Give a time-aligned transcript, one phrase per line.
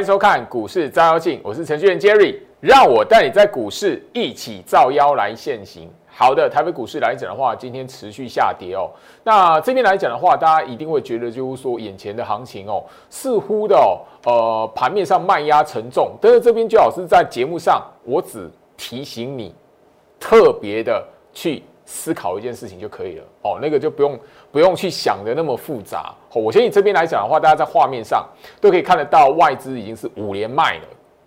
[0.00, 5.90] 欢迎收看股市照妖镜，我是程序员 Jerry，让我带你在股市一起照妖来现行。
[6.06, 8.88] 好的，台北股市来讲的话，今天持续下跌哦。
[9.22, 16.12] 那这边来讲的话，大家一定会觉得就是说，眼前的行情哦，似乎的哦，呃，盘面上卖压沉重。
[16.18, 19.54] 但是这边最好是在节目上，我只提醒你，
[20.18, 21.62] 特别的去。
[21.92, 24.16] 思考一件事情就可以了哦，那个就不用
[24.52, 26.14] 不用去想的那么复杂。
[26.32, 28.24] 我相信这边来讲的话，大家在画面上
[28.60, 30.84] 都可以看得到，外资已经是五连卖了，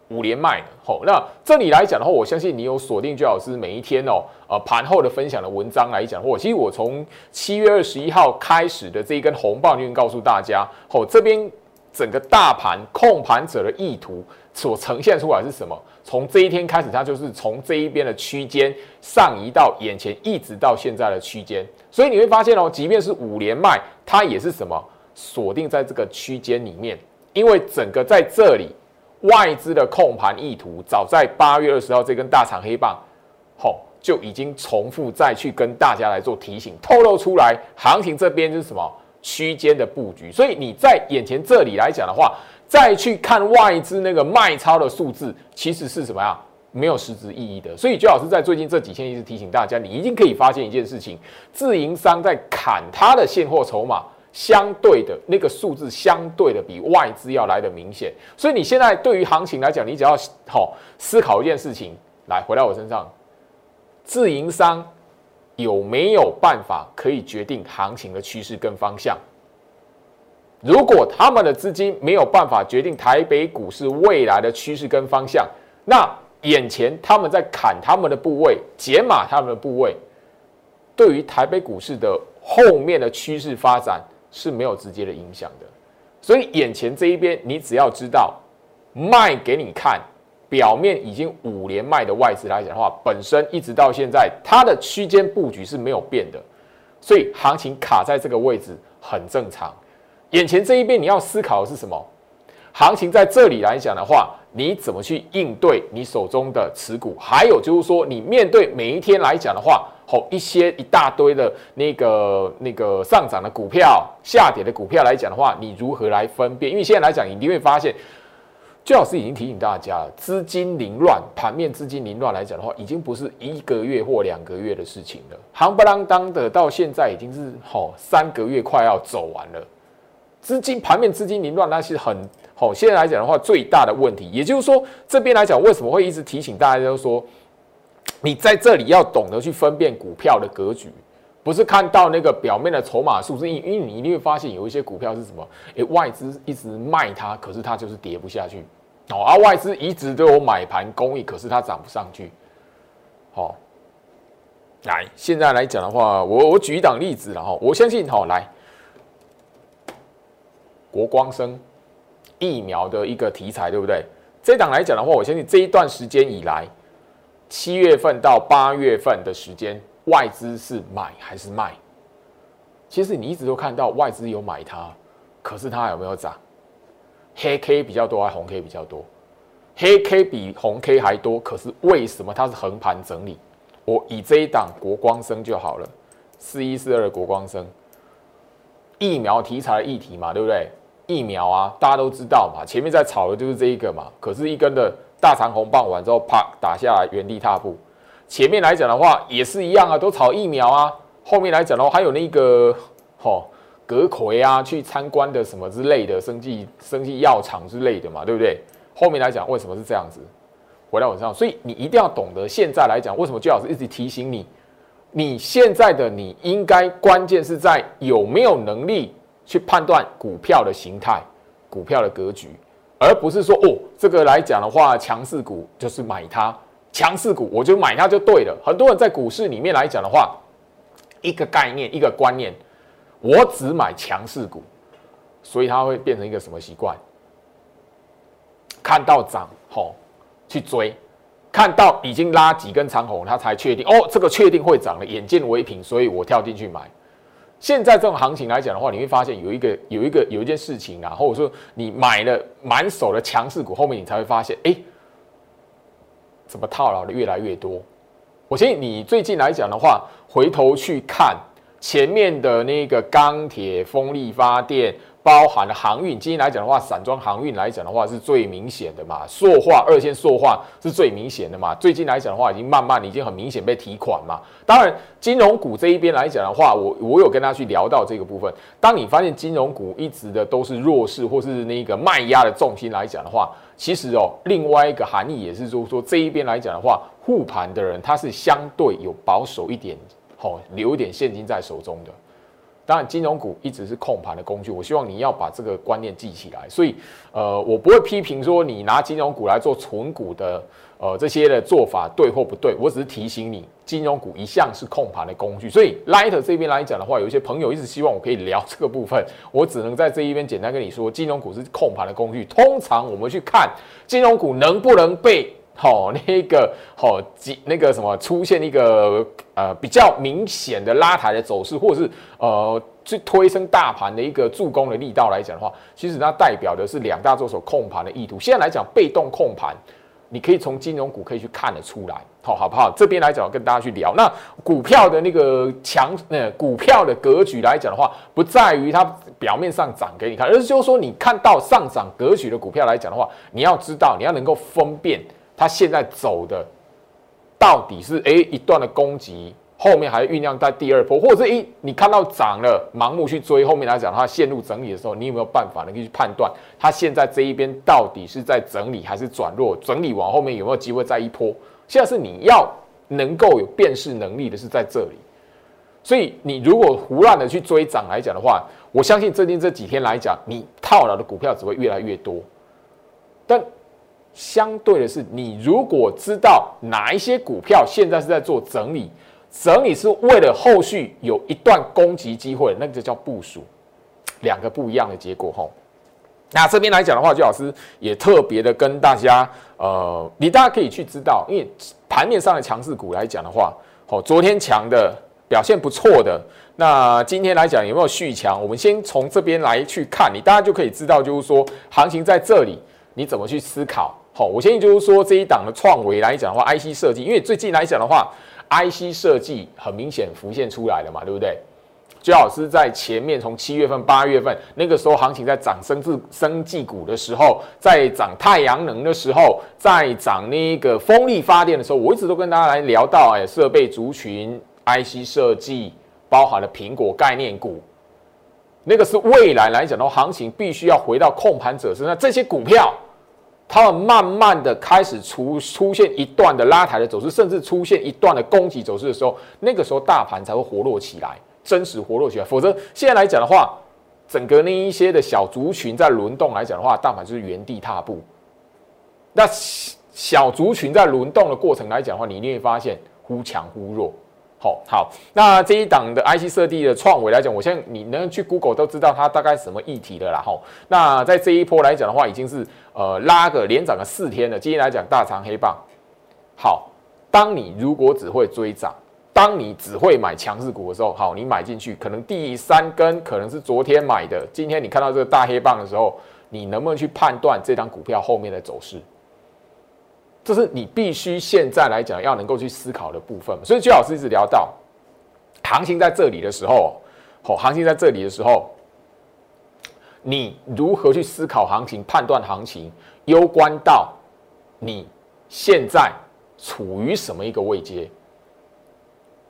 [0.09, 0.65] 五连卖了。
[0.83, 11.49] 好，那这里来讲的话，我相信你有锁定最好是每一天哦，呃，盘后的分享的文章来讲，或其实我从七月二十一号开始的这一根红棒，就告诉大家，哦，这边
[11.93, 14.25] 整个大盘控盘者的意图。
[14.55, 15.75] 所呈现出来是什么？
[16.03, 18.71] 从这一天开始，它就是从这一边的区间
[19.01, 21.65] 上移到眼前，一直到现在的区间。
[21.89, 24.79] 所以你会发现哦，即便是五连卖，它也是什么
[25.15, 26.99] 锁定在这个区间里面。
[27.33, 28.69] 因为整个在这里
[29.21, 32.95] 外资的控盘意图，早在八月二十号这根大长黑棒，
[33.57, 38.87] 吼就已经重复再去跟大家来做提醒，透露出来行情这边是什么
[39.23, 40.31] 区间的布局。
[40.31, 42.37] 所以你在眼前这里来讲的话。
[42.65, 46.35] 再去看外资那个卖超的数字，其实是什么呀？
[46.71, 47.77] 没有实质意义的。
[47.77, 51.19] 所以，周老师在最近这几天一直提醒大家，你一定可以发现一件事情：
[51.51, 58.11] 自营商在砍他的现货筹码，相对的那个数字，相对的比外资要来的明显。
[58.35, 63.07] 所以，你现在对于行情来讲，你只要好思考一件事情，来回到我身上，
[64.03, 64.83] 自营商
[65.55, 69.17] 有没有办法可以决定行情的趋势跟方向？
[70.61, 75.45] 如果他们的资金没有办法决定台北股市未来的趋势跟方向，
[75.83, 76.09] 那
[76.43, 79.95] 眼前他们在砍他们的部位、解码他们的部位，
[80.95, 85.65] 对于台北股市的后面的趋势发展是没有直接的影响的。
[86.21, 88.33] 所以眼前这一边，你只要知道
[88.93, 90.01] 卖给你看，
[90.53, 96.39] 表面已经五连卖的外资来讲的话，本身一直到现在它的区间布局是没有变的，
[97.01, 99.73] 所以行情卡在这个位置很正常。
[100.29, 101.99] 眼前这一边你要思考的是什么？
[102.71, 107.17] 行情在这里来讲的话，你怎么去应对你手中的持股？
[107.19, 116.71] 还有就是说，你面对每一天来讲的话，好一些一大堆的那个那个上涨的股票、下跌的股票来讲的话，你如何来分辨？
[116.71, 117.91] 因为现在来讲，你会发现，
[118.85, 129.67] 最老师已经提醒大家了，资金凌乱，盘面资金凌乱来讲的话，已经不是一个月或两个月的事情了，行不啷当的到现在已经是好三个月快要走完了。
[130.41, 132.17] 资金盘面资金凌乱，那是很
[132.53, 132.73] 好。
[132.73, 137.23] 现在来讲的话，最大的问题，也就是说，这边来讲，为什么会一直提醒大家，就是说，
[138.19, 140.89] 你在这里要懂得去分辨股票的格局，
[141.43, 148.65] 不是看到那个表面的筹码数是，因因为你一定会发现有一些股票是什么，诶，外资一直卖它，可是它就是跌不下去
[149.09, 152.31] 哦，而外资一直都有买盘供应，可是它涨不上去。
[153.33, 153.55] 好，
[154.85, 158.47] 来，现在来讲的话，我我举一档例子了哈，我相信哈，来。
[160.91, 161.59] 国光生
[162.37, 164.05] 疫苗的一个题材，对不对？
[164.43, 166.67] 这档来讲的话，我相信这一段时间以来，
[167.49, 171.73] 七月份到八月份的时间，外资是买还是卖？
[172.89, 174.91] 其实你一直都看到外资有买它，
[175.41, 176.33] 可是它有没有涨？
[177.35, 179.03] 黑 K 比较多还是红 K 比较多？
[179.75, 183.39] 黑 K 比红 K 还多，可是为什么它是横盘整理？
[183.85, 185.89] 我以这一档国光生就好了，
[186.37, 187.65] 四一四二国光生，
[188.99, 190.69] 疫苗题材的议题嘛，对不对？
[191.07, 194.05] 疫苗啊，大家都知道嘛，前面在炒的就是这一个嘛。
[194.19, 197.75] 可是，一根的大长红棒完之后，啪打下来，原地踏步。
[198.27, 200.93] 前面来讲的话，也是一样啊，都炒疫苗啊。
[201.23, 202.75] 后面来讲的话，还有那个
[203.17, 203.49] 吼
[203.85, 208.59] 隔葵啊，去参观的什么之类的生技生技药厂之类的嘛，对不对？
[208.95, 210.19] 后面来讲，为什么是这样子？
[210.89, 214.45] 回到我身上，所以你一定要懂得，现在来讲，为什么居老师一直提醒你，
[215.11, 219.13] 你现在的你应该关键是在有没有能力。
[219.45, 221.21] 去判断股票的形态、
[221.69, 222.47] 股票的格局，
[222.97, 226.57] 而不是说哦，这个来讲的话，强势股就是买它，
[226.93, 228.57] 强势股我就买它就对了。
[228.63, 230.37] 很多人在股市里面来讲的话，
[231.21, 232.53] 一个概念、一个观念，
[233.19, 234.63] 我只买强势股，
[235.41, 236.95] 所以它会变成一个什么习惯？
[238.83, 239.95] 看到涨吼
[240.47, 240.93] 去追，
[241.51, 246.81] 看到已经拉几根长红，他才确定哦，这个确定会涨了，眼见为凭，所以我跳进去买。
[247.61, 254.75] 现在这种行情来讲的话，你会发现有一个有一个有一件事情啊，或者说你买了满手的强势股，后面你才会发现，哎，
[256.53, 257.81] 怎么套牢的越来越多？
[258.47, 261.35] 我相信你最近来讲的话，回头去看
[261.79, 264.93] 前面的那个钢铁、风力发电。
[265.23, 271.73] 包含了航运，今天来讲的话，散装航运来讲的话是最明显的嘛，塑化二线塑化是最明显的嘛。
[271.75, 274.41] 最近来讲的话，已经慢慢已经很明显被提款嘛。
[274.65, 278.53] 当然，金融股这一边来讲的话，我我有跟他去聊到这个部分。
[278.81, 283.49] 当你发现金融股一直的都是弱势或是那个卖压的重心来讲的话，
[283.83, 289.97] 其实哦，另外一个含义也是就是说这一边来讲的话，护盘的人他是相对有保守一点，
[290.39, 292.11] 哦，留一点现金在手中的。
[292.85, 294.69] 当然，金融股一直是控盘的工具。
[294.69, 296.67] 我希望你要把这个观念记起来。
[296.67, 296.93] 所以，
[297.31, 300.61] 呃，我不会批评说你拿金融股来做纯股的，
[300.97, 302.75] 呃，这些的做法对或不对。
[302.77, 305.69] 我只是提醒你，金融股一向是控盘的工具。
[305.69, 312.43] 所以，Light 这边来讲的话，有一些朋友一直希望我可以聊这个部分，我只能在这一边简单跟你说，金融股是控盘的工具。
[312.45, 313.69] 通常我们去看
[314.05, 315.53] 金融股能不能被。
[315.75, 319.25] 好，那个好，几那个什么出现一个
[319.55, 328.39] 呃比较明显的拉抬的走势，或者是呃去推升大盘的一个助攻的力道来讲的话，其实它代表的是两大作手控盘的意图。
[328.39, 329.75] 现在来讲，被动控盘，
[330.29, 332.93] 你可以从金融股可以去看得出来，好好不好？
[332.95, 334.31] 这边来讲跟大家去聊，那
[334.63, 339.03] 股票的那个强，呃，股票的格局来讲的话，不在于它
[339.39, 345.19] 表面上涨给你看，而是就是说你看到上涨格局的股票来讲的话，你要知道，你要能够分辨。
[345.55, 346.65] 它现在走的
[347.59, 359.77] 到底是哎一段的攻击，后面还酝酿在第二波，或者是一你看到涨了，盲目去追，后面来讲它陷入整理的时候，你有没有办法能够去判断它现在这一边到底是在整理还是转弱？
[359.77, 361.53] 整理完后面有没有机会再一波？
[361.87, 362.69] 现在是你要
[363.07, 365.15] 能够有辨识能力的是在这里，
[366.03, 372.41] 所以你如果胡乱的去追涨来讲的话，我相信最近这几天来讲，你套牢的股票只会越来越多，
[373.47, 373.63] 但。
[374.33, 379.11] 相对的是，你如果知道哪一些股票现在是在做整理，
[379.51, 383.63] 整理是为了后续有一段攻击机会，那个就叫部署，
[384.41, 385.71] 两个不一样的结果吼。
[386.51, 389.47] 那这边来讲的话，朱老师也特别的跟大家，
[389.77, 391.67] 呃，你大家可以去知道，因为
[392.09, 393.73] 盘面上的强势股来讲的话，
[394.07, 395.15] 好，昨天强的
[395.47, 396.39] 表现不错的，
[396.75, 398.61] 那今天来讲有没有续强？
[398.61, 402.79] 我们先从这边来去看，你大家就可以知道，就是说行情在这里，
[403.15, 404.15] 你怎么去思考？
[404.35, 408.33] 好，我建议就是说这一档的创维来讲的话，IC 设计，因为最近来讲的话
[408.67, 411.55] ，IC 设计很明显浮现出来了嘛，对不对？
[412.19, 425.93] 最好是在前面从七月份、八月份那个时候行情在涨生质生技股的时候，在涨太阳能的时候，在涨那个风力发电的时候，我一直都跟大家来聊到，哎，设备族群、IC 设计
[426.27, 427.79] 包含了苹果概念股，
[428.83, 432.91] 那个是未来来讲的话，行情必须要回到控盘者身上，这些股票。
[433.67, 442.45] 它们慢慢的开始出出现一段的拉抬的走势，甚至出现一段的攻击走势的时候，那个时候大盘才会活络起来，真实活络起来。
[442.45, 443.73] 否则现在来讲的话，
[444.27, 448.21] 整个那一些的小族群在轮动来讲的话，大盘就是原地踏步。
[449.31, 449.47] 那
[450.11, 454.13] 小族群在轮动的过程来讲的话，你一定会发现忽强忽弱。
[454.63, 460.41] 好，好，那这一档的 IC 设计的创维来讲，我现在你能去 Google 都知道它大概什么议题的啦。
[460.41, 464.57] 吼，那在这一波来讲的话，已经是呃拉个连涨了四天了。
[464.57, 465.77] 今天来讲大长黑棒。
[466.55, 466.89] 好，
[467.29, 468.95] 当你如果只会追涨，
[469.33, 479.01] 当你只会买强势股的时候，好，你买进去可能第三根可能是昨天买的，今天你看到这个大黑棒的时候，你能不能去判断这张股票后面的走势？
[480.43, 483.57] 这是你必须现在来讲要能够去思考的部分。
[483.63, 484.73] 所以，居老师一直聊到，
[485.63, 487.01] 行情在这里的时候，
[487.41, 488.69] 好，行情在这里的时候，
[490.21, 492.91] 你如何去思考行情、判断行情，
[493.25, 494.11] 攸关到
[494.79, 495.07] 你
[495.47, 496.11] 现在
[496.57, 498.09] 处于什么一个位阶。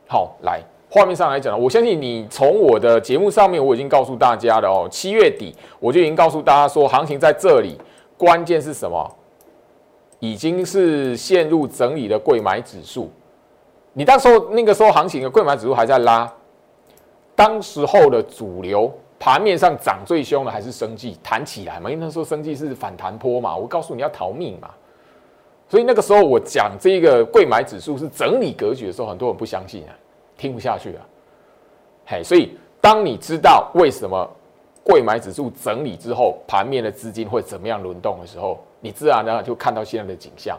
[0.06, 7.76] 好，来画面上来讲，我相信你从我的节目上面我已经告诉大家了哦，七月底我就已经告诉大家说，行情在这里，
[8.16, 9.16] 关键是什么？
[10.24, 13.10] 已经是陷入整理的贵买指数，
[13.92, 16.32] 你到时候那个时候行情的贵买指数还在拉，
[17.36, 24.70] 当时候的主流盘面上涨最凶的还是生计弹起来嘛，因为那时候生计是反弹坡嘛，我告诉你要逃命嘛，
[25.68, 29.92] 所以那个时候我讲这个贵买指数是整理格局的时候，很多人不相信啊，
[30.38, 31.04] 听不下去啊，
[32.06, 34.26] 嘿，所以当你知道为什么
[34.82, 38.58] 贵买指数整理之后，盘面的资金会怎么样轮动的时候。
[38.84, 40.58] 你自然而然就看到现在的景象。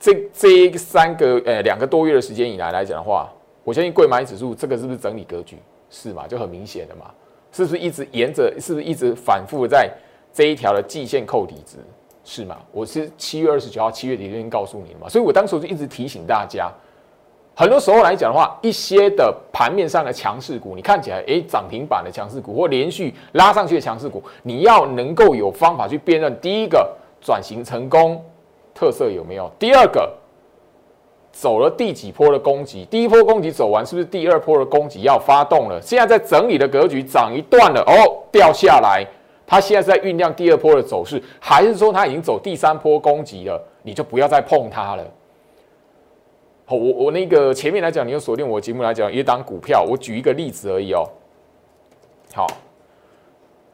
[0.00, 3.28] 这这三个呃两个多月的时间以来来讲的话，
[3.62, 5.56] 我相信贵买指数这个是不是整理格局？
[5.88, 6.26] 是嘛？
[6.26, 7.04] 就很明显的嘛。
[7.52, 8.52] 是不是一直沿着？
[8.60, 9.88] 是不是一直反复在
[10.32, 11.76] 这一条的季线扣底值？
[12.24, 12.58] 是吗？
[12.72, 15.08] 我是七月二十九号七月底就已经告诉你了嘛。
[15.08, 16.70] 所以我当时就一直提醒大家，
[17.54, 26.38] 很多时候来讲的话，一些的盘面上的强势股，你看起来诶涨停板的强势股或连续拉上去的强势股，你要能够有方法去辨认。
[26.40, 28.24] 第一个转型成功
[28.74, 29.50] 特色有没有？
[29.58, 30.12] 第二个
[31.32, 32.84] 走了第几波的攻击？
[32.90, 35.80] 第一波攻击走完，是不是第二波的攻击要发动了？
[35.80, 39.06] 现在在整理的格局，涨一段了哦，掉下来，
[39.46, 43.62] 它现在是在酝酿第二波的走势，还是说它已经走第三波攻击了？
[43.82, 45.04] 你就不要再碰它了。
[46.66, 51.08] 好，我我那个前面来讲，你有锁定我节目来讲，一档股票，我举一个例子而已哦。
[52.34, 52.46] 好，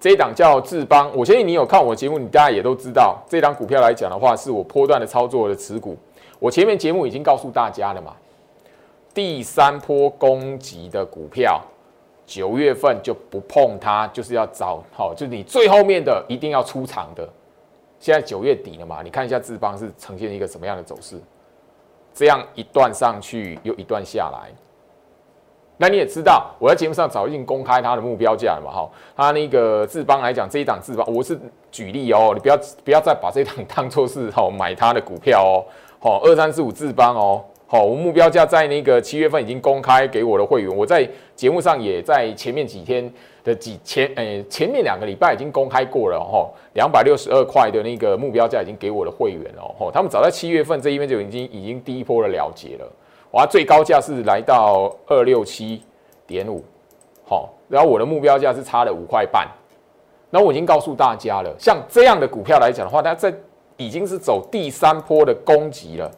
[0.04, 5.96] 这一档叫智邦，我相信你有看我节目，你大家也都知道，这档股票来讲的话，是我波段的操作的持股。
[6.38, 8.14] 我前面节目已经告诉大家了嘛，
[9.14, 11.58] 第三波攻击的股票，
[12.26, 17.26] 九月份就不碰它，就是要找好，就是你最后面的一定要出场的。
[17.98, 21.18] 现在九月底了嘛，你看一下智邦是呈现一个什么样的走势？
[22.12, 24.52] 这样一段上去，又一段下来。
[25.76, 28.70] 那你也知道，我在节目上早已经公开它的目标价了嘛？
[28.70, 31.38] 哈，它那个智邦来讲，这一档智邦，我是
[31.70, 35.64] 举例哦，你不要不要再把这一档当做是哈买它的股票哦。
[35.98, 37.42] 好，二三四五智邦哦。
[37.66, 43.12] 好，我目标价在那个七月份已经公开给我的会员，我在节目上也在前面几天。
[43.44, 52.90] 的几前诶，前面两个礼拜已经公开过了哈，两百六十二块的那个目标价已经给我的会员了哈，他们早在七月份这一边就已经已经第一波的了结了，
[53.34, 55.82] 哇，最高价是来到二六七
[56.24, 56.62] 点五，
[57.26, 59.48] 好，然后我的目标价是差了五块半，
[60.30, 63.34] 那我已经告诉大家了，像这样的股票来讲的话，它在
[63.76, 66.08] 已经是走第三波的攻击了，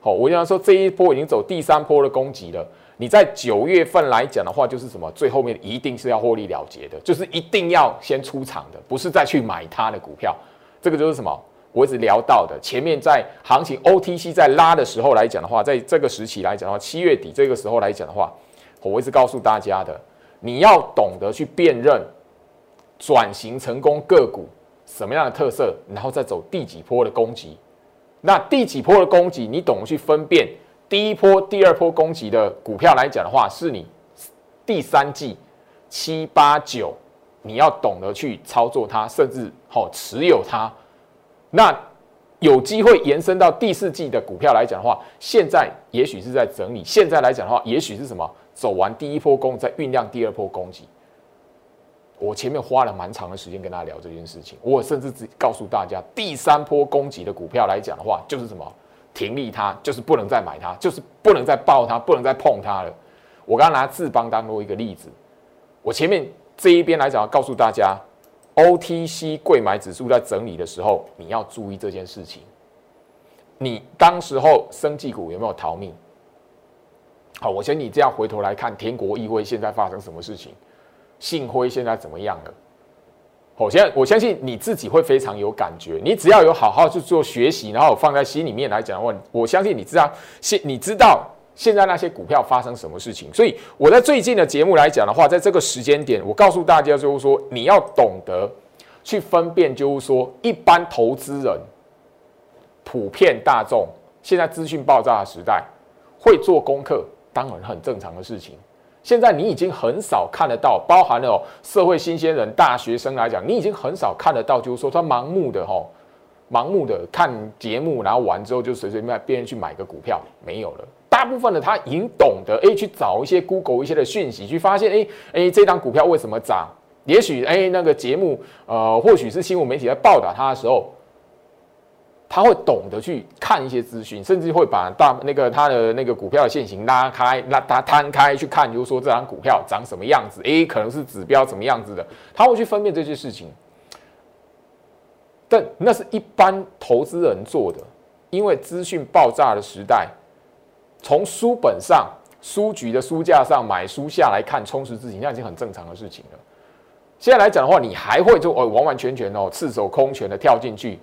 [0.00, 2.66] 好，我想说这一波已经走第三波的攻击了。
[2.96, 5.08] 你在九月份来讲的话，就是什么？
[5.12, 10.34] 最后面一定是要获利了结的，就是一定要先出场的，不是再去买它的股票。
[10.82, 11.40] 这个就是什么？
[11.74, 18.32] 我一直聊到的，前面在行情 OTC 在拉的时候来讲的话，在这个时期来讲的话，七月底这个时候来讲的话，
[18.80, 20.00] 我一直告诉大家的，
[20.38, 22.00] 你要懂得去辨认
[22.96, 24.48] 转型成功个股
[24.86, 27.58] 什么样的特色，然后再走第几波的攻击。
[28.20, 30.48] 那第几波的攻击，你懂得去分辨。
[30.88, 33.84] 第一波、第二波攻击的股票来讲的话，是你
[34.64, 35.36] 第三季
[35.88, 36.94] 七八九，
[37.42, 40.72] 你要懂得去操作它，甚至好持有它。
[41.56, 41.72] 那
[42.40, 46.82] 有机会延伸到第四季的股票来讲的话，现在也许是在整理。
[46.84, 48.28] 现在来讲的话，也许是什么？
[48.52, 50.88] 走完第一波攻，在酝酿第二波攻击。
[52.18, 58.72] 我前面花了蛮长的时间跟大家聊这件事情，我甚至只告诉大家，第三波攻击的股票来讲的话，就是什么？
[59.12, 62.92] 停利它就是不能再买它，就是不能再抱它，不能再碰它了。
[63.44, 65.08] 我刚刚拿智邦当做一个例子，
[65.82, 67.96] 我前面这一边来讲，告诉大家
[68.54, 72.42] ，OTC 贵买指数在整理的时候，你要注意这件事情。
[73.58, 75.94] 你当时候生技股有没有逃命？
[77.40, 80.52] 好，我先你这样回头来看，天国议会现在发生什么事情？
[81.18, 82.54] 信辉现在怎么样了？
[83.56, 86.00] 我现在我相信你自己会非常有感觉。
[86.04, 93.32] 你只要有好好去做学习，然后放在心里面来讲的话，我相信你知道现你知道现在那些股票发生什么事情。
[93.32, 98.50] 所以我在最近的节目来讲的话，在这个时间点，我告诉大家就是说，你要懂得
[99.02, 101.58] 去分辨，就是说一般投资人、
[102.82, 103.86] 普遍大众
[104.22, 105.64] 现在资讯爆炸的时代，
[106.18, 108.56] 会做功课，当然很正常的事情。
[109.02, 115.84] 现在你已经很少看得到，包含了社会新鲜人、大学生来讲，你已经很少看得到，就是说他盲目的哈，
[116.50, 120.84] 盲目的看节目，然后完之后就随随便便去买个股票，没有了。
[121.08, 126.68] 大部分的他已经懂得，哎，去找一些 Google 一些的讯息，去发现，哎哎，这张股票为什么涨？
[127.04, 130.90] 也许哎，那个节目，呃，或许是新闻媒体在报道它的时候。
[132.26, 143.52] 他会懂得去看一些资讯，甚至会把大那个他的那个股票的线型拉开，拉它摊开去看，就是说这张股票长什么样子，诶，可能是指标什么样子的，他会去分辨这些事情。
[145.76, 147.78] 那是一般投资人做的，
[148.30, 150.08] 因为资讯爆炸的时代，
[151.02, 152.08] 从书本上、
[152.40, 156.38] 书局的书架上买书下来看，充实自己，那已经很正常的事情了。
[157.18, 160.98] 现在来讲的话，你还会就哦完完全全哦赤手空拳的跳进去。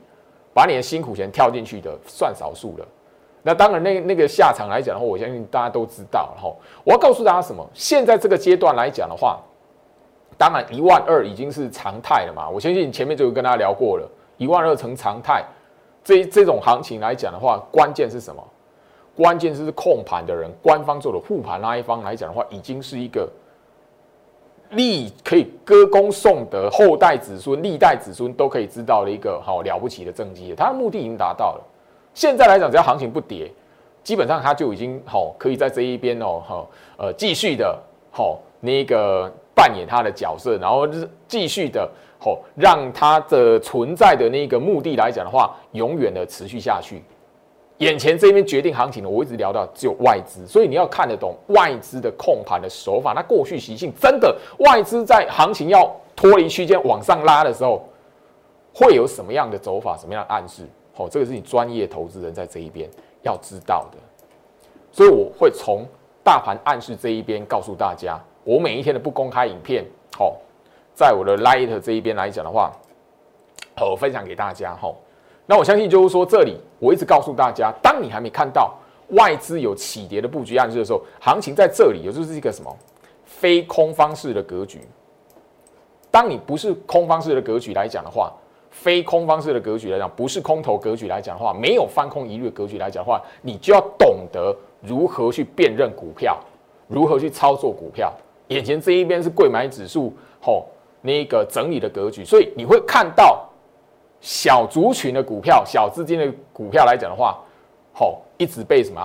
[0.53, 2.85] 把你的辛苦钱跳进去的算少数了，
[3.41, 6.29] 那当然那那个下场来讲的话，我相信大家都知道。
[6.35, 7.65] 然后我要告诉大家什么？
[7.73, 9.39] 现在这个阶段来讲的话，
[10.37, 12.49] 当然一万二已经是常态了嘛。
[12.49, 14.05] 我相信前面就有跟大家聊过了，
[14.41, 15.43] 一万二成常态。
[16.03, 18.43] 这这种行情来讲的话，关键是什么？
[19.15, 23.29] 关键是控盘的人，官方做的护盘那一方来讲的话，已经是一个。
[24.71, 31.61] 利可以歌功颂德，后代子孙、历代子孙都可以知道的一个好了不起的政绩，他的目的已经达到了。
[32.13, 33.51] 现在来讲，只要行情不跌，
[34.01, 37.77] 基本上他就已经好可以在这一边哦，哈，呃，继续的
[38.11, 41.91] 好那个扮演他的角色，然后是继续的
[42.23, 47.01] 好让它的存在的那个目的来讲的话，永远的持续下去。
[47.79, 53.13] 眼前这边决定行情的，我一直聊到只有外资，所以你要看得懂外资的控盘的手法。
[53.15, 57.83] 那过去习性真的，外资在行情要脱离区间往上拉的时候，
[58.71, 60.61] 会有什么样的走法，什么样的暗示？
[60.93, 62.87] 好，这个是你专业投资人在这一边
[63.23, 63.97] 要知道的。
[64.91, 65.83] 所以我会从
[66.23, 69.83] 大盘暗示这一边告诉大家，我每一天的不公开影片，
[70.15, 70.35] 好，
[71.01, 72.71] 在我的 Light 这一边来讲的话，
[73.75, 74.95] 好，分享给大家，好。
[75.47, 78.71] 那我相信就是说，这里我一直告诉大家，当你还没看到
[79.13, 82.71] 外资有起跌的布局暗示的时候，行情在这里也就是一个什么
[83.25, 84.79] 非空方式的格局。
[86.11, 88.31] 当你不是空方式的格局来讲的话，
[88.69, 96.39] 非空方式的格局来讲，不是空头格局来讲的话，没有翻空一律的格局来讲的话，你就要懂得如何去辨认股票，
[96.87, 98.13] 如何去操作股票。
[98.49, 100.67] 眼前这一边是贵买指数吼
[101.01, 103.47] 那个整理的格局，所以你会看到。
[104.23, 107.39] 小族群的股票、小资金的股票来讲的话，
[107.91, 109.01] 好，一直被什么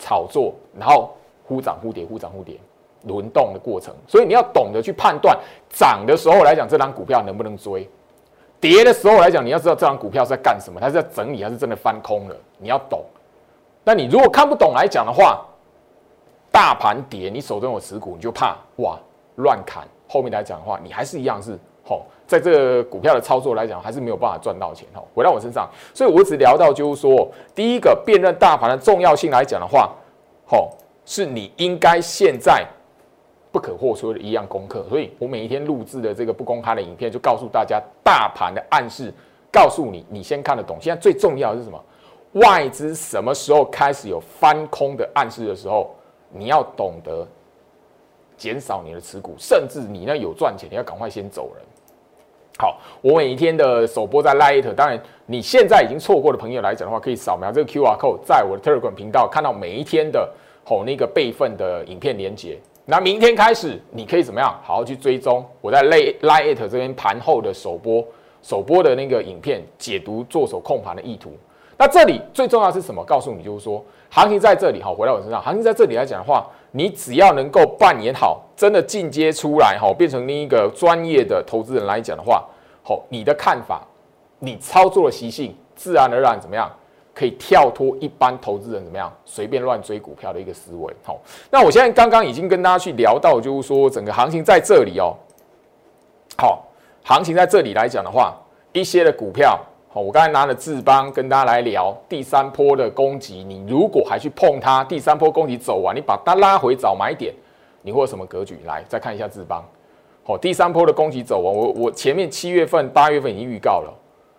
[0.00, 1.14] 炒作，然后
[1.44, 2.58] 忽涨忽跌、忽涨忽跌，
[3.04, 3.94] 轮动的过程。
[4.08, 5.38] 所以你要懂得去判断，
[5.70, 7.86] 涨的时候来讲，这张股票能不能追；
[8.58, 13.00] 跌的时候来讲，你要知道这张股票是在干什么，它是在整理还是真的翻空了，你要懂。
[13.84, 15.46] 那你如果看不懂来讲的话，
[16.50, 18.98] 大盘跌，你手中有持股，你就怕哇
[19.36, 19.86] 乱砍。
[20.12, 21.58] 后面来讲的话，你还是一样是。
[21.84, 24.86] 好，在这个股票的操作来讲，还是没有办法赚到钱。
[24.92, 29.90] 哈，回到我身上，所以我只聊到就是说，第一个辨认大盘的重要性来讲的话，
[30.46, 30.70] 好，
[31.06, 32.64] 是你应该现在
[33.50, 34.84] 不可或缺的一样功课。
[34.88, 39.12] 所以我每一天录制的这个不公开的影片，就告诉大家大盘的暗示，
[39.50, 40.76] 告诉你你先看得懂。
[40.80, 41.84] 现在最重要的是什么？
[42.34, 45.90] 外资什么时候开始有翻空的暗示的时候，
[46.30, 47.26] 你要懂得
[48.42, 51.64] 减少你的持股，甚至你那有赚钱，你要赶快先走人。
[52.58, 60.28] 好，我每一天的首播在 Light，当然你现在已经错过的朋友来讲的话，可以扫描这个 QR code，在我的 Telegram 频道看到每一天的
[60.64, 62.58] 吼那个备份的影片连接。
[62.84, 64.58] 那明天开始，你可以怎么样？
[64.64, 68.04] 好好去追踪我在 Light 这边盘后的首播
[68.42, 71.30] 首播的那个影片解读做手控盘的意图。
[71.78, 73.04] 那这里最重要是什么？
[73.04, 82.44] 告诉你就是说，行情在这里，好，回到我身上，行情在这里来讲的话，你只要能够扮演好，真的进阶出来，哈，变成另一个专业的投资人来讲的话，
[82.84, 83.80] 好，你的看法，
[84.38, 86.70] 你操作的习性，自然而然怎么样，
[87.14, 90.94] 可以跳脱一般投资人怎么样随便乱追股票的一个思维。
[91.02, 91.18] 好，
[91.50, 95.16] 那我现在刚刚已经跟大家去聊到，就是说整个行情在这里哦，
[96.36, 96.62] 好，
[97.02, 98.36] 行情在这里来讲的话，
[98.72, 99.58] 一些的股票。
[99.94, 107.34] 好，我刚才拿了智邦跟大家来聊第三波的攻击，你如果还去碰它，第三波攻击走完，你把它拉回找买点，
[107.82, 108.58] 你会有什么格局？
[108.64, 109.62] 来，再看一下智邦。
[110.24, 113.92] 好，第三波的攻击走完，我我前面七月份、八月份已经预告了，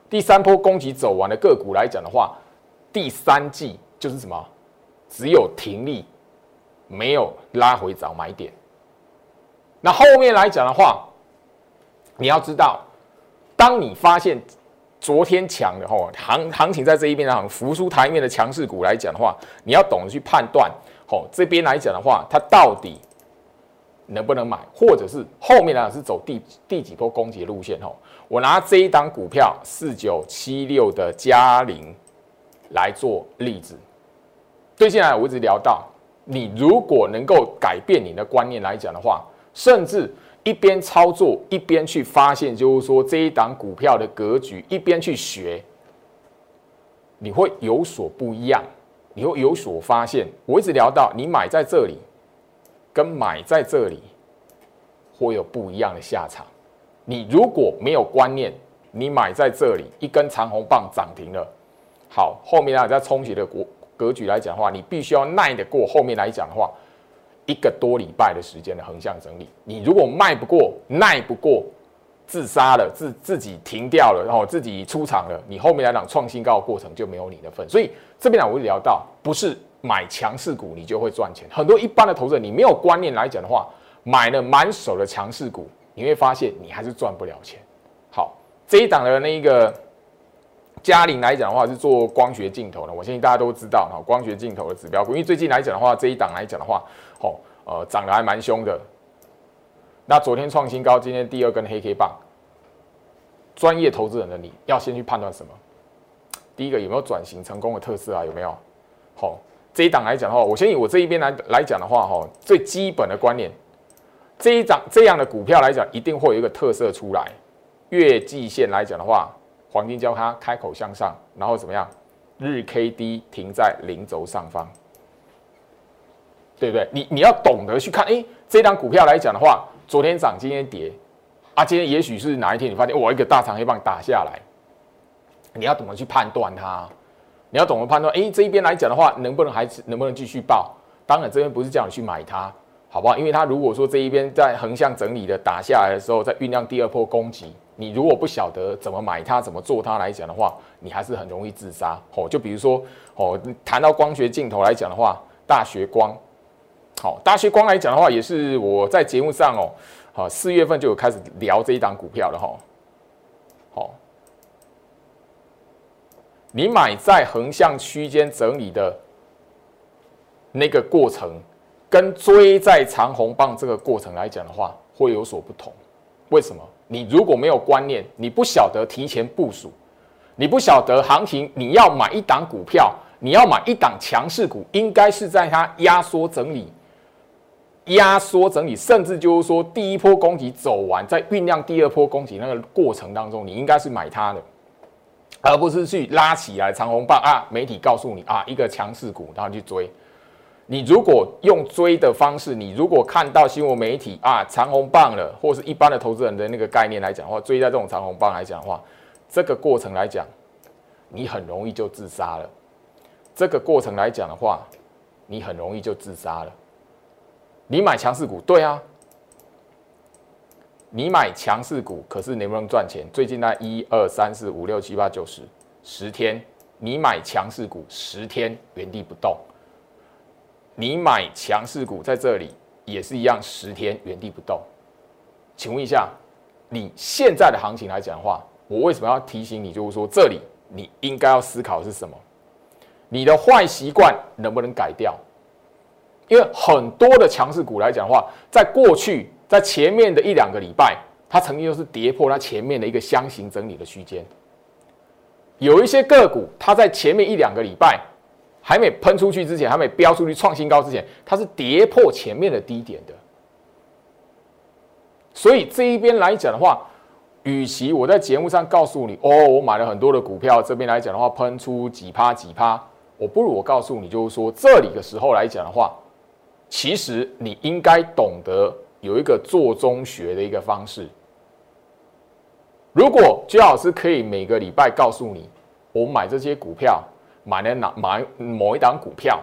[0.10, 2.36] 第三波攻击走完的个股来讲的话，
[2.92, 4.44] 第三季就是什么？
[5.08, 6.04] 只有停利，
[6.88, 8.52] 没有拉回找买点。
[9.82, 11.08] 那后面来讲的话，
[12.18, 12.82] 你要知道，
[13.56, 14.42] 当你发现。
[15.04, 19.36] 昨天强的吼行行情在这一边的浮出台面的强势股来讲的话，
[19.66, 20.72] 你要懂得去判断
[21.06, 22.98] 吼这边来讲的话，它到底
[24.06, 27.98] 能不能买，或者是后面来讲是走第第几波攻击路线吼。
[28.30, 31.94] 我拿这一档股票四九七六的嘉陵
[32.70, 33.78] 来做例子。
[34.78, 35.86] 对，现在我一直聊到，
[36.24, 39.22] 你如果能够改变你的观念来讲的话，
[39.54, 40.10] 甚至。
[40.44, 45.64] 一边操作一边去发现，就是说这一档股票的格局，一边去学，
[47.18, 48.62] 你会有所不一样，
[49.14, 50.28] 你会有所发现。
[50.46, 51.98] 我一直聊到，你买在这里，
[52.92, 54.04] 跟买在这里
[55.18, 56.46] 会有不一样的下场。
[57.06, 58.54] 你如果没有观念，
[58.92, 61.48] 你买在这里一根长红棒涨停了，
[62.10, 66.70] 好，后面啊在冲击的格格局来讲的话，你必须要耐得过后面来讲的话。
[67.46, 71.64] 一个多礼拜的时间的横向整理，你如果卖不过、耐不过，
[72.26, 77.68] 自杀了、自自己停掉了，然后自己出场了，你后面来讲创新高的过程就没有你的份。
[77.68, 81.46] 所以这边呢，我聊到，不是买强势股你就会赚钱。
[81.52, 83.68] 很多一般的投资者，你没有观念来讲的话，
[84.04, 87.60] 买了满手的强势股，你会发现你还是赚不了钱。
[88.10, 88.34] 好，
[88.66, 89.72] 这一档的那一个
[90.82, 95.12] 嘉陵来讲的话，是做光学镜头的，我相信大家都知道哈，光学镜头的指标股。
[95.12, 96.82] 因为最近来讲的话，这一档来讲的话。
[97.24, 98.80] 哦，呃，涨得还蛮凶的。
[100.06, 102.16] 那昨天创新高，今天第二根黑 K 棒。
[103.56, 105.52] 专业投资人的你要先去判断什么？
[106.56, 108.26] 第一个有没有转型成功的特色啊？
[108.26, 108.56] 有没有？
[109.16, 109.40] 好，
[109.74, 113.52] 这一档来讲的话，我先以我这一边来来讲的话，哈，最基本的观念，
[114.38, 117.32] 这一档这样的股票来讲，一定会有一个特色出来。
[117.90, 119.32] 月季线来讲的话，
[119.72, 121.88] 黄金交叉开口向上，然后怎么样？
[122.40, 124.68] 日 K D 停在零轴上方，
[126.64, 126.88] 对不对？
[126.94, 130.90] 你你要懂得去看，哎，这张股票来讲的话，昨天涨，今天跌，
[131.56, 134.40] 啊，今天也许是哪一天你发现我一个大长黑棒打下来，
[135.54, 136.88] 你要懂得去判断它？
[137.50, 140.72] 你要懂得判断，哎，这一边来讲的话，能不能还是能不能继续报？
[141.06, 142.50] 当然，这边不是叫你去买它，
[142.90, 143.18] 好不好？
[143.18, 147.54] 因为它如果说这一边在横向整理的打下来的时候，在酝酿第二波攻击。
[147.76, 152.30] 你如果不晓得怎么买它、怎么做它来讲的话，你还是很容易自杀哦。
[152.30, 152.82] 就比如说
[153.16, 156.16] 哦，谈到光学镜头来讲的话，大学光，
[157.02, 159.72] 好，大学光来讲的话，也是我在节目上哦，
[160.14, 162.56] 好，四月份就有开始聊这一档股票了哈。
[163.74, 163.94] 好，
[166.52, 168.96] 你买在横向区间整理的
[170.52, 171.40] 那个过程，
[171.90, 175.74] 跟追在长红棒这个过程来讲的话，会有所不同。
[176.30, 176.62] 为什么？
[176.88, 179.72] 你如果没有观念，你不晓得提前部署，
[180.36, 186.72] 你不晓得行情，你要买一档股票，你要买一档强势股，应该是在它压缩整理、
[187.86, 194.42] 压缩整理，甚至就是说第一波攻击走完，在酝酿第二波攻击那个过程当中，你应该是买它的，
[195.42, 197.46] 而不是去拉起来长红棒啊！
[197.50, 199.90] 媒体告诉你啊，一个强势股，然后去追。
[200.66, 208.82] 你如果用追的方式，你如果看到新闻媒体啊长红棒了，或是一般的投资人的那个概念来讲的话，追在这种长红棒来讲的话，
[209.28, 210.26] 这个过程来讲，
[211.10, 212.50] 你很容易就自杀了。
[213.36, 214.62] 这个过程来讲的话，
[215.28, 216.52] 你很容易就自杀了。
[217.68, 218.82] 你买强势股，对啊，
[220.90, 223.06] 你买强势股，可是能不能赚钱？
[223.14, 225.42] 最近那一二三四五六七八九十
[225.82, 226.44] 十天，
[226.78, 229.38] 你买强势股十天原地不动。
[230.76, 234.62] 你买强势股在这里也是一样，十天原地不动。
[235.56, 236.10] 请问一下，
[236.70, 239.72] 你现在的行情来讲的话，我为什么要提醒你？
[239.72, 242.18] 就是说，这里你应该要思考是什么？
[243.08, 245.16] 你的坏习惯能不能改掉？
[246.28, 250.98] 因为很多的强势股来讲的话，在过去在前面的一两个礼拜，
[251.30, 254.26] 它曾经都是跌破它前面的一个箱型整理的区间。
[255.58, 258.00] 有一些个股，它在前面一两个礼拜。
[258.66, 263.14] 还没喷出去之前，还没飙出去创新高之前，它是跌破前面的低点的。
[265.34, 266.82] 所以这一边来讲的话，
[267.44, 272.82] 与其我在节目上告诉你哦，我买了很多的股票，这边来讲的话喷出几趴几趴，
[273.18, 275.94] 我不如我告诉你，就是说这里的时候来讲的话，
[276.74, 281.08] 其实你应该懂得有一个做中学的一个方式。
[282.92, 285.48] 如果居老师可以每个礼拜告诉你，
[285.92, 287.04] 我买这些股票。
[287.44, 289.40] 买了哪买某一档股票，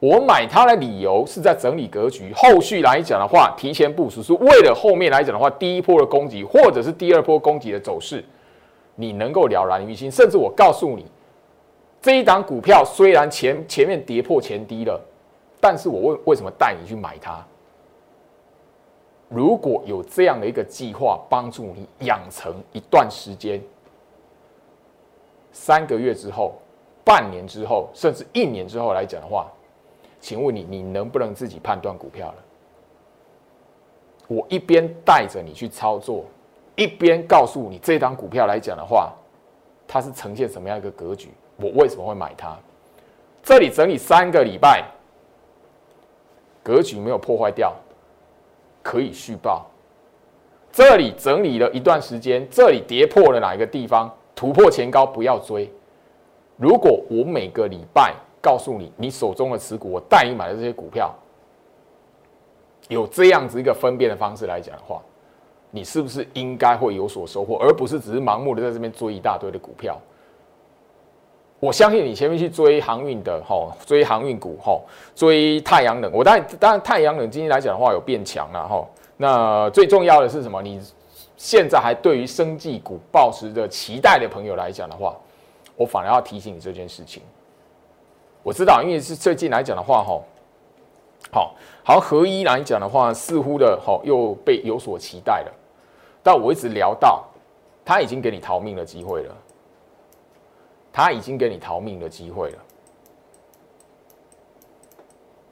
[0.00, 8.22] 我买它的理由是在整理格局，后续来讲的话，提前部署是为了后面来讲的话，第一波的攻击或者是第二波攻击的走势，
[8.96, 10.10] 你能够了然于心。
[10.10, 11.06] 甚至我告诉你，
[12.02, 15.00] 这一档股票虽然前前面跌破前低了，
[15.60, 17.44] 但是我为为什么带你去买它？
[19.28, 23.62] 如果有这样的一个计划，帮助你养成一段时间，
[25.52, 26.54] 三个月之后。
[27.04, 29.50] 半年之后，甚至一年之后来讲的话，
[30.20, 32.34] 请问你，你能不能自己判断股票了？
[34.26, 36.26] 我一边带着你去操作，
[36.76, 39.10] 一边告诉你这张股票来讲的话，
[39.86, 41.30] 它是呈现什么样一个格局？
[41.56, 42.54] 我为什么会买它？
[43.42, 44.84] 这里整理三个礼拜，
[46.68, 47.74] 格局没有破坏掉，
[48.82, 49.64] 可以续报。
[50.70, 54.14] 这里整理了一段时间，这里跌破了哪一个地方？
[54.34, 55.72] 突破前高，不要追。
[56.58, 61.10] 如果我每个礼拜告诉你，你手中的持股，我带你买的这些股票，
[62.88, 65.00] 有这样子一个分辨的方式来讲的话，
[65.70, 69.98] 你是不是应该会有所收获，而不是只是盲目的在这边追一大堆的股票？
[71.60, 74.80] 我相信你前面去追航运的，哈，追航运股，哈，
[75.14, 76.10] 追太阳能。
[76.12, 78.86] 我当然，当然太阳能今天来讲的话有变强了，哈。
[79.16, 80.62] 那最重要的是什么？
[80.62, 80.80] 你
[81.36, 85.16] 现在还对于生技股抱持着期待的朋友来讲的话。
[85.76, 87.22] 我反而要提醒你这件事情。
[88.42, 90.20] 我知道，因为是最近来讲的话，哈，
[91.30, 95.52] 好，好合一来讲的话，似乎的，哈，又被有所期待了。
[96.20, 97.24] 但我一直聊到，
[97.84, 99.36] 他已经给你逃命的机会了，
[100.98, 102.58] 他已经给你逃命的机会了，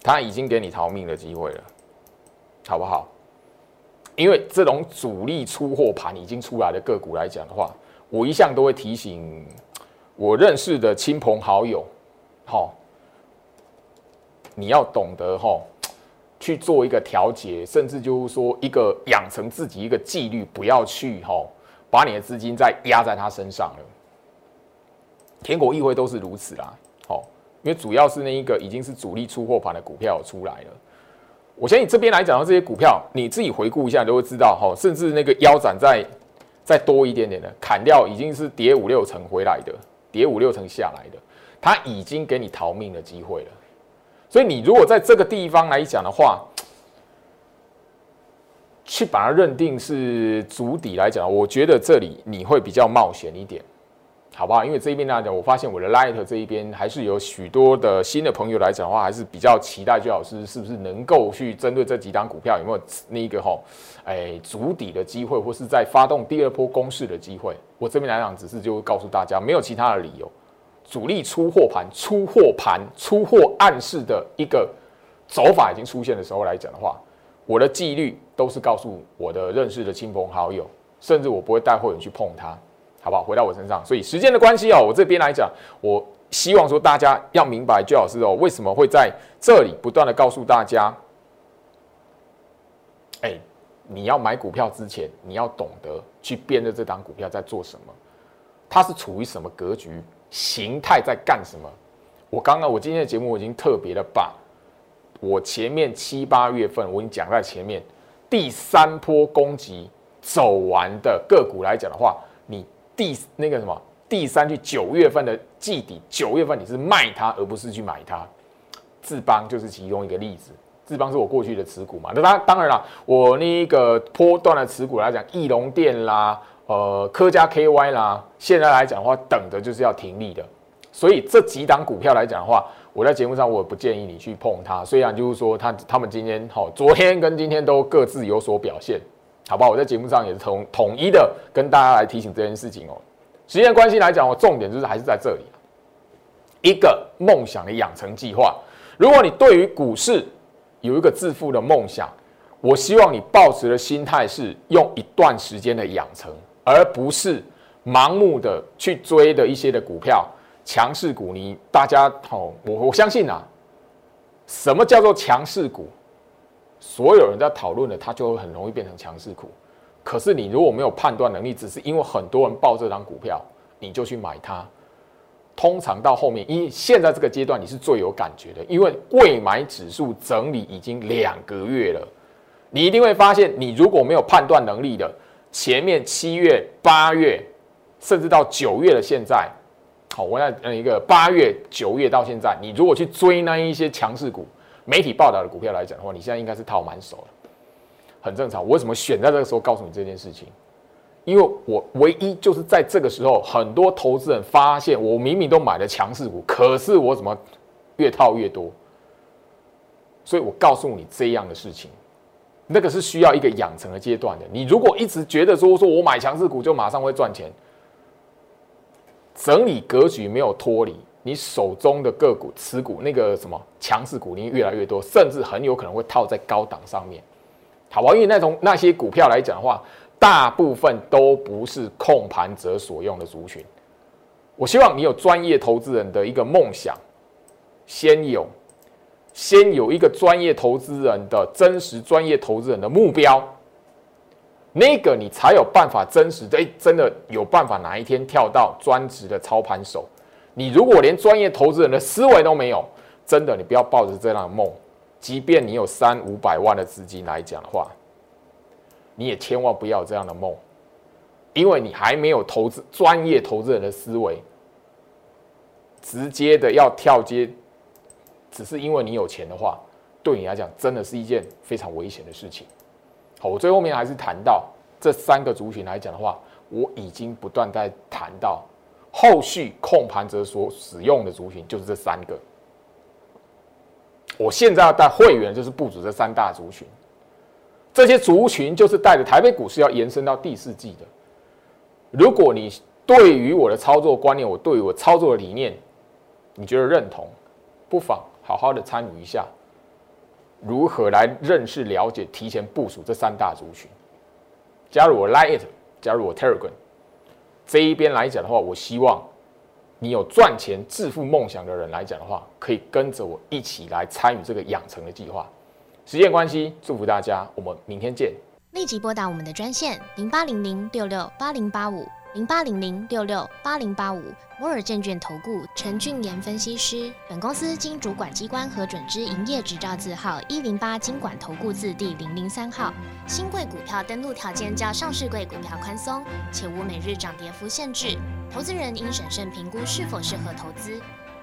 [0.02, 1.62] 他已经给你逃命的机会了，
[2.66, 3.06] 好不好？
[4.16, 7.72] 因为这种主力出货盘已经出来的个股来讲的话，
[8.10, 9.46] 我一向都会提醒。
[10.16, 11.86] 我认识的亲朋好友，
[12.44, 12.74] 好，
[14.56, 15.60] 你要懂得哈
[16.40, 21.46] 去做一个调节，甚至就是说一个养成自己一个纪律，不要去哈
[21.88, 23.84] 把你的资金再压在他身上了。
[25.46, 26.74] 田国议会都是如此啦，
[27.06, 27.22] 好，
[27.62, 30.70] 因为主要是那一个已经是主力出货盘的股票出来了。
[31.54, 36.04] 我相信这边来讲的这些股票，你自己回顾一下都会知道哈，甚至那个腰斩再
[36.64, 39.72] 再多一点点的砍掉，已经是跌五六成回来的，
[40.10, 41.18] 跌五六成下来的，
[41.60, 43.50] 它已经给你逃命的机会了。
[44.28, 46.44] 所以你如果在这个地方来讲的话，
[48.84, 53.62] 去把它认定是足底来讲，我觉得这里你会比较冒险一点。
[54.38, 54.62] 好不好？
[54.62, 63.58] 因为这一边来讲，我发现我的 Light 这一边还是有许多的新的朋友来讲的话，还是比较期待最老师是不是能够去针对这几档股票有没有那一个哈，
[64.04, 67.56] 哎，足底的机会，或是在发动第二波攻势的机会。
[67.78, 70.30] 我这边来讲，只是就告诉大家，没有其他的理由，
[70.84, 74.68] 主力出货盘、出货盘、出货暗示的一个
[75.26, 77.00] 走法已经出现的时候来讲的话，
[77.46, 80.68] 我的纪律都是告诉我的认识的亲朋好友，
[81.00, 82.54] 甚至我不会带会员去碰它。
[83.06, 83.22] 好不好？
[83.22, 85.48] 回到我身上，所以时间的关系哦，我这边来讲，
[85.80, 90.92] 我希望说大家要明白，最老师哦，为什么会在这里不断的告诉大家，
[93.20, 93.38] 哎，
[93.86, 97.94] 你要买股票之前，你要懂得去辨认这档股票在做什么，
[98.68, 101.70] 它是处于什么格局，形态在干什么。
[102.28, 104.34] 我刚刚我今天的节目我已经特别的把，
[105.20, 107.80] 我前面七八月份我已经讲在前面，
[108.28, 109.88] 第三波攻击
[110.20, 112.16] 走完的个股来讲的话，
[112.96, 118.26] 第那个什么第三句九月份的季底，九月份你是卖它而不是去买它，
[119.02, 120.52] 智邦就是其中一个例子。
[120.86, 130.46] 智邦是我过去的持股嘛，那当当然了，我那个波段的持股来讲，翼龙电啦，呃，科家 KY 啦，现在来讲的话，等着就是要停利的。
[130.92, 134.84] 所以这几档股票来讲的话，我在节目上我不建议你去碰它。
[134.84, 139.00] 虽然就是说，他他们今天好，昨天跟今天都各自有所表现。
[139.48, 139.70] 好不好？
[139.70, 142.96] 我在节目上也是统统一的跟大家来提醒这件事情哦。
[143.46, 145.42] 时间关系来讲，我重点就是还是在这里，
[146.62, 148.56] 一个梦想的养成计划。
[148.96, 150.26] 如果你对于股市
[150.80, 152.08] 有一个致富的梦想，
[152.60, 157.40] 我希望你抱持的心态是用一段时间的养成，而不是
[157.84, 160.28] 盲目的去追的一些的股票
[160.64, 161.32] 强势股。
[161.32, 163.46] 你大家好，我我相信啊，
[164.48, 165.88] 什么叫做强势股？
[166.88, 169.50] 所有人在讨论的，它就会很容易变成强势股。
[170.04, 173.44] 可是你如果没有判断能力，只是因为很多人报这张股票，
[173.80, 174.64] 你就去买它，
[175.56, 182.06] 通常到后面，因现在这个阶段你是最有感觉的，因为未买指数整理已经两个月了，
[182.70, 185.12] 你一定会发现，你如果没有判断能力的，
[185.50, 187.44] 前面七月、八月，
[187.98, 189.50] 甚至到九月的现在，
[190.14, 194.46] 好，我在一个八月、九月到现在，你如果去追那一些强势股。
[194.86, 197.50] 媒体报道的股票来讲的话，你现在应该是套满手了，
[198.22, 198.62] 很正常。
[198.62, 200.48] 我为什么选在这个时候告诉你这件事情？
[201.24, 207.36] 因为我唯一就是在这个时候，很多投资人发现我明明都买了强势股，可是我怎么
[207.96, 208.70] 越套越多？
[210.24, 211.90] 所以我告诉你这样的事情，
[212.68, 214.44] 那个是需要一个养成的阶段的。
[214.52, 217.50] 你如果一直觉得说说我买强势股就马上会赚钱，
[219.34, 220.96] 整理格局没有脱离。
[221.26, 227.20] 你手中的个股持股那个什么强势股，你越来越多，甚至很有可能会套在高档上面，
[227.90, 228.14] 好？
[228.14, 229.82] 因为那种那些股票来讲的话，
[230.20, 233.64] 大部分都不是控盘者所用的族群。
[234.54, 236.96] 我希望你有专业投资人的一个梦想，
[237.86, 238.46] 先有
[239.32, 243.42] 先有一个专业投资人的真实专业投资人的目标，
[244.72, 250.08] 那个你才有办法真实的，哎，真的有办法哪一天跳到专职的操盘手。
[250.58, 252.82] 你如果连专业投资人的思维都没有，
[253.26, 254.66] 真的，你不要抱着这样的梦。
[255.20, 257.90] 即便你有三五百万的资金来讲的话，
[259.16, 260.54] 你也千万不要有这样的梦，
[261.52, 264.42] 因为你还没有投资专业投资人的思维，
[266.00, 267.50] 直接的要跳接，
[268.50, 269.78] 只是因为你有钱的话，
[270.22, 272.66] 对你来讲真的是一件非常危险的事情。
[273.40, 274.64] 好，我最后面还是谈到
[274.98, 276.38] 这三个族群来讲的话，
[276.70, 278.64] 我已经不断在谈到。
[279.18, 282.38] 后续控盘者所使用的族群就是这三个。
[284.36, 286.86] 我现在要带会员，就是部署这三大族群。
[287.94, 291.06] 这些族群就是带着台北股市要延伸到第四季的。
[292.10, 292.70] 如果你
[293.06, 295.74] 对于我的操作观念，我对于我操作的理念，
[296.54, 297.26] 你觉得认同，
[297.88, 299.46] 不妨好好的参与一下，
[300.60, 303.90] 如何来认识、了解、提前部署这三大族群。
[304.90, 305.62] 加入我 Line It，
[306.02, 306.70] 加入我 Telegram。
[307.66, 309.20] 这一边来讲的话，我希望
[309.98, 315.48] 你有赚钱致富梦想的人来讲的话，可以跟着我一起来参与这个养成的计划。
[316.04, 318.32] 时间关系，祝福大家，我们明天见。
[318.70, 324.22] 立即拨打我们的专线零八零零六六八零八五零八零零六六八零八五
[324.60, 327.10] 摩尔证券投顾陈俊言分析师。
[327.30, 332.92] 本公司经主管机关核准之营业执照字号一零八经管投顾字第零零三号。
[333.26, 336.22] 新贵股票登录条件较上市贵股票宽松，
[336.52, 338.18] 且无每日涨跌幅限制。
[338.52, 341.00] 投资人应审慎评估是否适合投资。